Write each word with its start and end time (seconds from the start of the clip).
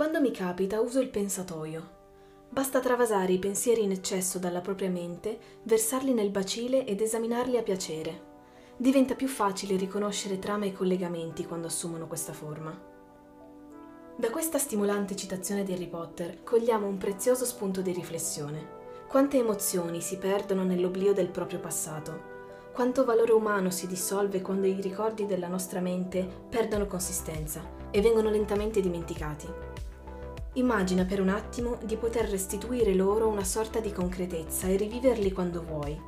Quando 0.00 0.18
mi 0.22 0.30
capita 0.30 0.80
uso 0.80 0.98
il 0.98 1.10
pensatoio. 1.10 1.88
Basta 2.48 2.80
travasare 2.80 3.34
i 3.34 3.38
pensieri 3.38 3.82
in 3.82 3.90
eccesso 3.90 4.38
dalla 4.38 4.62
propria 4.62 4.88
mente, 4.88 5.38
versarli 5.64 6.14
nel 6.14 6.30
bacile 6.30 6.86
ed 6.86 7.02
esaminarli 7.02 7.58
a 7.58 7.62
piacere. 7.62 8.22
Diventa 8.78 9.14
più 9.14 9.28
facile 9.28 9.76
riconoscere 9.76 10.38
trame 10.38 10.68
e 10.68 10.72
collegamenti 10.72 11.44
quando 11.44 11.66
assumono 11.66 12.06
questa 12.06 12.32
forma. 12.32 12.74
Da 14.16 14.30
questa 14.30 14.56
stimolante 14.56 15.14
citazione 15.16 15.64
di 15.64 15.74
Harry 15.74 15.88
Potter 15.88 16.42
cogliamo 16.44 16.86
un 16.86 16.96
prezioso 16.96 17.44
spunto 17.44 17.82
di 17.82 17.92
riflessione. 17.92 18.78
Quante 19.06 19.36
emozioni 19.36 20.00
si 20.00 20.16
perdono 20.16 20.64
nell'oblio 20.64 21.12
del 21.12 21.28
proprio 21.28 21.60
passato. 21.60 22.38
Quanto 22.72 23.04
valore 23.04 23.32
umano 23.32 23.68
si 23.70 23.86
dissolve 23.86 24.40
quando 24.40 24.66
i 24.66 24.80
ricordi 24.80 25.26
della 25.26 25.48
nostra 25.48 25.80
mente 25.80 26.26
perdono 26.48 26.86
consistenza 26.86 27.62
e 27.90 28.00
vengono 28.00 28.30
lentamente 28.30 28.80
dimenticati. 28.80 29.69
Immagina 30.60 31.06
per 31.06 31.22
un 31.22 31.30
attimo 31.30 31.78
di 31.82 31.96
poter 31.96 32.28
restituire 32.28 32.94
loro 32.94 33.28
una 33.28 33.44
sorta 33.44 33.80
di 33.80 33.92
concretezza 33.92 34.66
e 34.66 34.76
riviverli 34.76 35.32
quando 35.32 35.62
vuoi. 35.62 35.98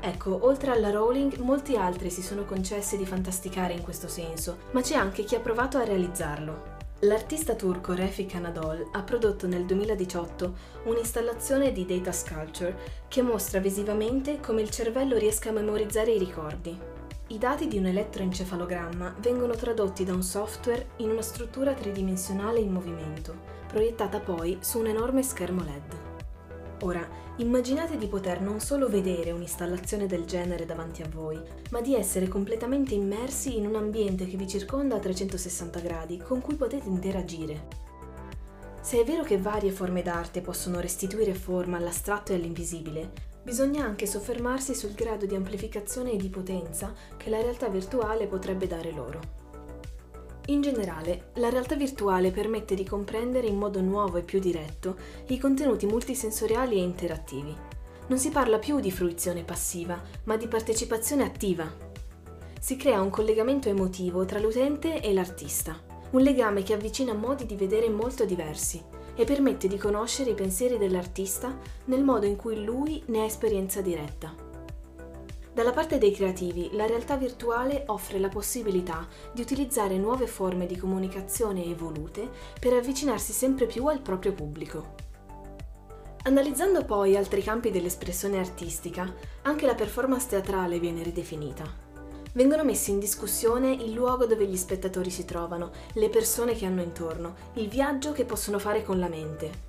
Ecco, 0.00 0.44
oltre 0.44 0.72
alla 0.72 0.90
Rowling, 0.90 1.36
molti 1.36 1.76
altri 1.76 2.10
si 2.10 2.20
sono 2.20 2.44
concessi 2.44 2.96
di 2.96 3.06
fantasticare 3.06 3.72
in 3.72 3.82
questo 3.82 4.08
senso, 4.08 4.58
ma 4.72 4.80
c'è 4.80 4.96
anche 4.96 5.22
chi 5.22 5.36
ha 5.36 5.40
provato 5.40 5.78
a 5.78 5.84
realizzarlo. 5.84 6.78
L'artista 7.02 7.54
turco 7.54 7.94
Refik 7.94 8.34
Anadol 8.34 8.88
ha 8.90 9.02
prodotto 9.02 9.46
nel 9.46 9.64
2018 9.64 10.54
un'installazione 10.86 11.70
di 11.70 11.86
data 11.86 12.10
sculpture 12.10 12.76
che 13.06 13.22
mostra 13.22 13.60
visivamente 13.60 14.40
come 14.40 14.62
il 14.62 14.70
cervello 14.70 15.16
riesca 15.16 15.50
a 15.50 15.52
memorizzare 15.52 16.10
i 16.10 16.18
ricordi. 16.18 16.89
I 17.30 17.38
dati 17.38 17.68
di 17.68 17.78
un 17.78 17.86
elettroencefalogramma 17.86 19.14
vengono 19.20 19.54
tradotti 19.54 20.02
da 20.02 20.12
un 20.12 20.22
software 20.24 20.88
in 20.96 21.10
una 21.10 21.22
struttura 21.22 21.74
tridimensionale 21.74 22.58
in 22.58 22.72
movimento, 22.72 23.36
proiettata 23.68 24.18
poi 24.18 24.58
su 24.60 24.80
un 24.80 24.88
enorme 24.88 25.22
schermo 25.22 25.62
LED. 25.62 26.80
Ora, 26.80 27.08
immaginate 27.36 27.96
di 27.98 28.08
poter 28.08 28.40
non 28.40 28.58
solo 28.58 28.88
vedere 28.88 29.30
un'installazione 29.30 30.06
del 30.06 30.24
genere 30.24 30.66
davanti 30.66 31.02
a 31.02 31.08
voi, 31.08 31.40
ma 31.70 31.80
di 31.80 31.94
essere 31.94 32.26
completamente 32.26 32.94
immersi 32.94 33.56
in 33.56 33.68
un 33.68 33.76
ambiente 33.76 34.26
che 34.26 34.36
vi 34.36 34.48
circonda 34.48 34.96
a 34.96 34.98
360 34.98 35.78
gradi 35.78 36.18
con 36.18 36.40
cui 36.40 36.56
potete 36.56 36.88
interagire. 36.88 37.68
Se 38.80 39.00
è 39.00 39.04
vero 39.04 39.22
che 39.22 39.38
varie 39.38 39.70
forme 39.70 40.02
d'arte 40.02 40.40
possono 40.40 40.80
restituire 40.80 41.34
forma 41.34 41.76
all'astratto 41.76 42.32
e 42.32 42.34
all'invisibile, 42.34 43.29
bisogna 43.42 43.84
anche 43.84 44.06
soffermarsi 44.06 44.74
sul 44.74 44.92
grado 44.92 45.26
di 45.26 45.34
amplificazione 45.34 46.12
e 46.12 46.16
di 46.16 46.28
potenza 46.28 46.92
che 47.16 47.30
la 47.30 47.40
realtà 47.40 47.68
virtuale 47.68 48.26
potrebbe 48.26 48.66
dare 48.66 48.90
loro. 48.92 49.20
In 50.46 50.60
generale, 50.62 51.30
la 51.34 51.48
realtà 51.48 51.76
virtuale 51.76 52.30
permette 52.30 52.74
di 52.74 52.84
comprendere 52.84 53.46
in 53.46 53.56
modo 53.56 53.80
nuovo 53.80 54.18
e 54.18 54.22
più 54.22 54.40
diretto 54.40 54.96
i 55.28 55.38
contenuti 55.38 55.86
multisensoriali 55.86 56.76
e 56.76 56.82
interattivi. 56.82 57.56
Non 58.08 58.18
si 58.18 58.30
parla 58.30 58.58
più 58.58 58.80
di 58.80 58.90
fruizione 58.90 59.44
passiva, 59.44 60.00
ma 60.24 60.36
di 60.36 60.48
partecipazione 60.48 61.22
attiva. 61.22 61.72
Si 62.58 62.76
crea 62.76 63.00
un 63.00 63.10
collegamento 63.10 63.68
emotivo 63.68 64.24
tra 64.24 64.40
l'utente 64.40 65.00
e 65.00 65.12
l'artista, 65.12 65.78
un 66.10 66.20
legame 66.20 66.64
che 66.64 66.74
avvicina 66.74 67.14
modi 67.14 67.46
di 67.46 67.54
vedere 67.54 67.88
molto 67.88 68.24
diversi 68.24 68.98
e 69.20 69.24
permette 69.24 69.68
di 69.68 69.76
conoscere 69.76 70.30
i 70.30 70.34
pensieri 70.34 70.78
dell'artista 70.78 71.54
nel 71.84 72.02
modo 72.02 72.24
in 72.24 72.36
cui 72.36 72.64
lui 72.64 73.02
ne 73.08 73.20
ha 73.20 73.24
esperienza 73.24 73.82
diretta. 73.82 74.34
Dalla 75.52 75.72
parte 75.72 75.98
dei 75.98 76.10
creativi, 76.10 76.70
la 76.72 76.86
realtà 76.86 77.16
virtuale 77.16 77.84
offre 77.88 78.18
la 78.18 78.30
possibilità 78.30 79.06
di 79.34 79.42
utilizzare 79.42 79.98
nuove 79.98 80.26
forme 80.26 80.64
di 80.64 80.74
comunicazione 80.74 81.66
evolute 81.66 82.30
per 82.58 82.72
avvicinarsi 82.72 83.32
sempre 83.32 83.66
più 83.66 83.84
al 83.88 84.00
proprio 84.00 84.32
pubblico. 84.32 84.94
Analizzando 86.22 86.86
poi 86.86 87.14
altri 87.14 87.42
campi 87.42 87.70
dell'espressione 87.70 88.38
artistica, 88.38 89.12
anche 89.42 89.66
la 89.66 89.74
performance 89.74 90.28
teatrale 90.28 90.78
viene 90.78 91.02
ridefinita. 91.02 91.89
Vengono 92.32 92.64
messi 92.64 92.90
in 92.90 92.98
discussione 92.98 93.72
il 93.72 93.92
luogo 93.92 94.26
dove 94.26 94.46
gli 94.46 94.56
spettatori 94.56 95.10
si 95.10 95.24
trovano, 95.24 95.70
le 95.94 96.08
persone 96.08 96.54
che 96.54 96.66
hanno 96.66 96.82
intorno, 96.82 97.34
il 97.54 97.68
viaggio 97.68 98.12
che 98.12 98.24
possono 98.24 98.58
fare 98.58 98.84
con 98.84 98.98
la 98.98 99.08
mente, 99.08 99.68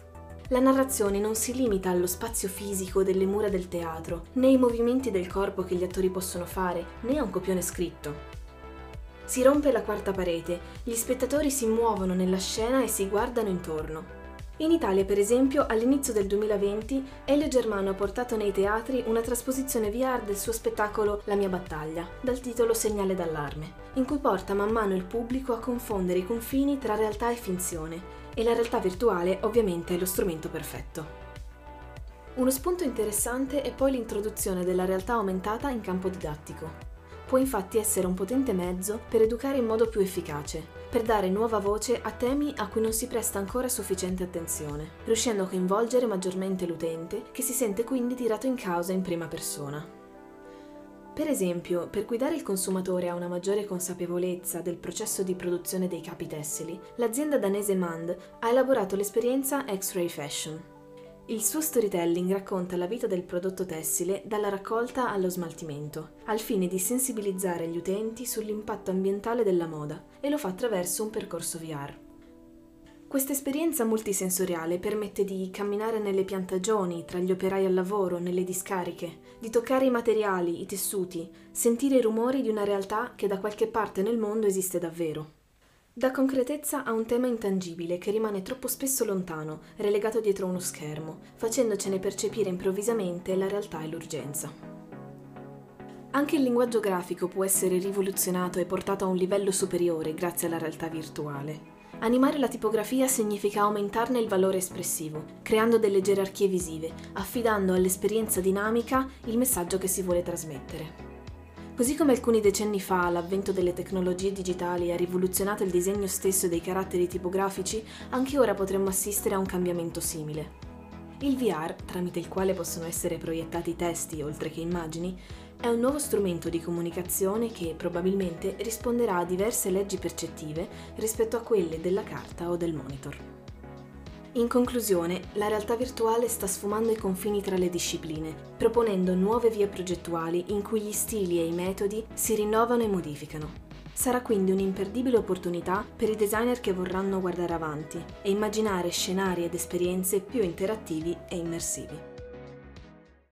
la 0.52 0.60
narrazione 0.60 1.18
non 1.18 1.34
si 1.34 1.54
limita 1.54 1.90
allo 1.92 2.08
spazio 2.08 2.50
fisico 2.50 3.04
delle 3.04 3.26
mura 3.26 3.48
del 3.48 3.70
teatro, 3.70 4.26
né 4.34 4.48
ai 4.48 4.58
movimenti 4.58 5.10
del 5.10 5.28
corpo 5.28 5.64
che 5.64 5.76
gli 5.76 5.84
attori 5.84 6.10
possono 6.10 6.46
fare, 6.46 6.86
né 7.02 7.18
a 7.18 7.24
un 7.24 7.30
copione 7.30 7.62
scritto. 7.62 8.14
Si 9.24 9.44
rompe 9.44 9.72
la 9.72 9.82
quarta 9.82 10.12
parete, 10.12 10.60
gli 10.84 10.94
spettatori 10.94 11.50
si 11.50 11.68
muovono 11.68 12.14
nella 12.14 12.38
scena 12.38 12.84
e 12.84 12.90
si 12.90 13.08
guardano 13.08 13.48
intorno. 13.48 14.21
In 14.62 14.70
Italia, 14.70 15.04
per 15.06 15.18
esempio, 15.18 15.66
all'inizio 15.66 16.14
del 16.14 16.28
2020, 16.28 17.04
Elio 17.26 17.48
Germano 17.48 17.90
ha 17.90 17.94
portato 17.96 18.36
nei 18.36 18.52
teatri 18.52 19.04
una 19.08 19.22
trasposizione 19.22 19.90
VR 19.90 20.22
del 20.22 20.38
suo 20.38 20.52
spettacolo 20.52 21.22
La 21.24 21.34
mia 21.34 21.50
battaglia, 21.50 22.08
dal 22.22 22.40
titolo 22.40 22.76
Segnale 22.76 23.16
d'allarme, 23.16 23.74
in 23.96 24.06
cui 24.06 24.20
porta 24.20 24.54
man 24.54 24.70
mano 24.70 24.94
il 24.94 25.04
pubblico 25.04 25.54
a 25.54 25.60
confondere 25.60 26.20
i 26.20 26.28
confini 26.28 26.78
tra 26.78 26.94
realtà 26.94 27.32
e 27.32 27.38
finzione, 27.38 28.00
e 28.36 28.44
la 28.44 28.54
realtà 28.54 28.78
virtuale 28.78 29.40
ovviamente 29.42 29.96
è 29.96 29.98
lo 29.98 30.06
strumento 30.06 30.48
perfetto. 30.48 31.20
Uno 32.36 32.52
spunto 32.52 32.84
interessante 32.84 33.64
è 33.64 33.74
poi 33.74 33.94
l'introduzione 33.94 34.64
della 34.64 34.86
realtà 34.86 35.14
aumentata 35.14 35.72
in 35.72 35.82
campo 35.82 36.08
didattico. 36.08 36.91
Può 37.32 37.40
infatti 37.40 37.78
essere 37.78 38.08
un 38.08 38.14
potente 38.14 38.52
mezzo 38.52 39.00
per 39.08 39.22
educare 39.22 39.58
in 39.58 39.66
modo 39.66 39.88
più 39.88 40.02
efficace, 40.02 40.62
per 40.90 41.02
dare 41.02 41.30
nuova 41.30 41.60
voce 41.60 42.02
a 42.02 42.12
temi 42.12 42.54
a 42.58 42.68
cui 42.68 42.82
non 42.82 42.92
si 42.92 43.08
presta 43.08 43.40
ancora 43.40 43.70
sufficiente 43.70 44.24
attenzione, 44.24 44.96
riuscendo 45.06 45.44
a 45.44 45.48
coinvolgere 45.48 46.06
maggiormente 46.08 46.66
l'utente 46.66 47.24
che 47.32 47.42
si 47.42 47.54
sente 47.54 47.86
quindi 47.86 48.16
tirato 48.16 48.48
in 48.48 48.56
causa 48.56 48.92
in 48.92 49.00
prima 49.00 49.30
persona. 49.30 49.82
Per 51.14 51.26
esempio, 51.30 51.88
per 51.88 52.04
guidare 52.04 52.36
il 52.36 52.44
consumatore 52.44 53.08
a 53.08 53.16
una 53.16 53.30
maggiore 53.30 53.64
consapevolezza 53.64 54.60
del 54.60 54.76
processo 54.76 55.24
di 55.24 55.34
produzione 55.34 55.88
dei 55.88 56.02
capi 56.02 56.28
tessili, 56.28 56.78
l'azienda 56.96 57.38
danese 57.38 57.76
Mand 57.76 58.14
ha 58.40 58.50
elaborato 58.50 58.98
l'esperienza 58.98 59.64
X-Ray 59.74 60.10
Fashion, 60.10 60.62
il 61.28 61.44
suo 61.44 61.62
storytelling 61.62 62.32
racconta 62.32 62.76
la 62.76 62.88
vita 62.88 63.08
del 63.08 63.24
prodotto 63.24 63.66
tessile 63.66 64.24
dalla 64.26 64.50
raccolta 64.50 65.12
allo 65.12 65.30
smaltimento, 65.30 66.16
al 66.26 66.40
fine 66.40 66.68
di 66.68 66.80
sensibilizzare 66.80 67.68
gli 67.68 67.78
utenti 67.78 68.26
sull'impatto 68.26 68.92
ambientale 68.92 69.44
della 69.44 69.68
moda 69.68 70.04
e 70.20 70.30
lo 70.30 70.38
fa 70.38 70.50
attraverso 70.50 71.04
un 71.04 71.10
percorso 71.10 71.58
VR. 71.60 71.96
Questa 73.08 73.34
esperienza 73.34 73.86
multisensoriale 73.86 74.80
permette 74.80 75.24
di 75.24 75.50
camminare 75.52 76.00
nelle 76.00 76.24
piantagioni, 76.24 77.06
tra 77.06 77.20
gli 77.20 77.32
operai 77.32 77.66
al 77.66 77.74
lavoro, 77.74 78.20
nelle 78.20 78.44
discariche, 78.44 79.20
di 79.40 79.50
toccare 79.50 79.86
i 79.86 79.90
materiali, 79.90 80.62
i 80.62 80.66
tessuti, 80.66 81.30
sentire 81.52 81.98
i 81.98 82.02
rumori 82.02 82.42
di 82.42 82.50
una 82.50 82.64
realtà 82.64 83.14
che 83.16 83.28
da 83.28 83.38
qualche 83.38 83.68
parte 83.68 84.02
nel 84.02 84.18
mondo 84.18 84.48
esiste 84.48 84.80
davvero. 84.80 85.40
Dà 85.94 86.10
concretezza 86.10 86.86
a 86.86 86.94
un 86.94 87.06
tema 87.06 87.28
intangibile 87.28 87.98
che 87.98 88.12
rimane 88.12 88.42
troppo 88.42 88.70
spesso 88.70 89.04
lontano, 89.04 89.60
relegato 89.76 90.22
dietro 90.22 90.46
uno 90.46 90.60
schermo, 90.60 91.20
facendocene 91.36 92.00
percepire 92.00 92.48
improvvisamente 92.48 93.36
la 93.36 93.50
realtà 93.50 93.82
e 93.82 93.88
l'urgenza. 93.88 94.50
Anche 96.12 96.36
il 96.38 96.44
linguaggio 96.44 96.80
grafico 96.80 97.28
può 97.28 97.44
essere 97.44 97.78
rivoluzionato 97.78 98.58
e 98.60 98.66
portato 98.66 99.04
a 99.04 99.10
un 99.10 99.18
livello 99.18 99.52
superiore 99.52 100.14
grazie 100.14 100.48
alla 100.48 100.58
realtà 100.58 100.88
virtuale. 100.88 101.80
Animare 102.00 102.38
la 102.38 102.48
tipografia 102.48 103.08
significa 103.08 103.64
aumentarne 103.64 104.18
il 104.18 104.30
valore 104.30 104.58
espressivo, 104.58 105.26
creando 105.42 105.78
delle 105.78 106.00
gerarchie 106.00 106.48
visive, 106.48 106.90
affidando 107.14 107.74
all'esperienza 107.74 108.40
dinamica 108.40 109.10
il 109.26 109.38
messaggio 109.38 109.78
che 109.78 109.88
si 109.88 110.04
vuole 110.04 110.24
trasmettere. 110.24 111.11
Così 111.76 111.96
come 111.96 112.12
alcuni 112.12 112.42
decenni 112.42 112.80
fa 112.80 113.10
l'avvento 113.10 113.52
delle 113.52 113.74
tecnologie 113.74 114.32
digitali 114.32 114.92
ha 114.92 114.96
rivoluzionato 114.96 115.64
il 115.64 115.72
disegno 115.72 116.06
stesso 116.06 116.48
dei 116.48 116.62
caratteri 116.62 117.08
tipografici, 117.08 117.84
anche 118.10 118.38
ora 118.38 118.54
potremmo 118.54 118.90
assistere 118.90 119.36
a 119.36 119.40
un 119.40 119.46
cambiamento 119.46 120.00
simile. 120.00 120.60
Il 121.22 121.38
VR, 121.38 121.74
tramite 121.86 122.20
il 122.20 122.28
quale 122.28 122.54
possono 122.54 122.86
essere 122.86 123.18
proiettati 123.18 123.76
testi 123.76 124.22
oltre 124.22 124.50
che 124.50 124.60
immagini, 124.60 125.18
è 125.60 125.68
un 125.68 125.80
nuovo 125.80 125.98
strumento 125.98 126.50
di 126.50 126.60
comunicazione 126.60 127.52
che 127.52 127.74
probabilmente 127.78 128.56
risponderà 128.60 129.18
a 129.18 129.26
diverse 129.26 129.70
leggi 129.70 129.98
percettive 129.98 130.68
rispetto 130.96 131.38
a 131.38 131.42
quelle 131.42 131.80
della 131.80 132.04
carta 132.04 132.50
o 132.50 132.58
del 132.58 132.74
monitor. 132.74 133.41
In 134.36 134.48
conclusione, 134.48 135.24
la 135.34 135.50
realtà 135.50 135.76
virtuale 135.76 136.30
sta 136.30 136.48
sfumando 136.48 136.90
i 136.90 136.96
confini 136.96 137.42
tra 137.42 137.58
le 137.58 137.70
discipline, 137.70 138.34
proponendo 138.56 139.14
nuove 139.14 139.50
vie 139.50 139.68
progettuali 139.68 140.46
in 140.48 140.62
cui 140.62 140.80
gli 140.80 140.94
stili 140.94 141.38
e 141.38 141.46
i 141.46 141.52
metodi 141.52 142.06
si 142.14 142.36
rinnovano 142.36 142.82
e 142.82 142.88
modificano. 142.88 143.52
Sarà 143.92 144.22
quindi 144.22 144.52
un'imperdibile 144.52 145.18
opportunità 145.18 145.86
per 145.96 146.08
i 146.08 146.16
designer 146.16 146.62
che 146.62 146.72
vorranno 146.72 147.20
guardare 147.20 147.54
avanti 147.54 148.02
e 148.22 148.32
immaginare 148.32 148.90
scenari 148.90 149.44
ed 149.44 149.54
esperienze 149.54 150.22
più 150.22 150.42
interattivi 150.42 151.16
e 151.28 151.36
immersivi. 151.36 152.11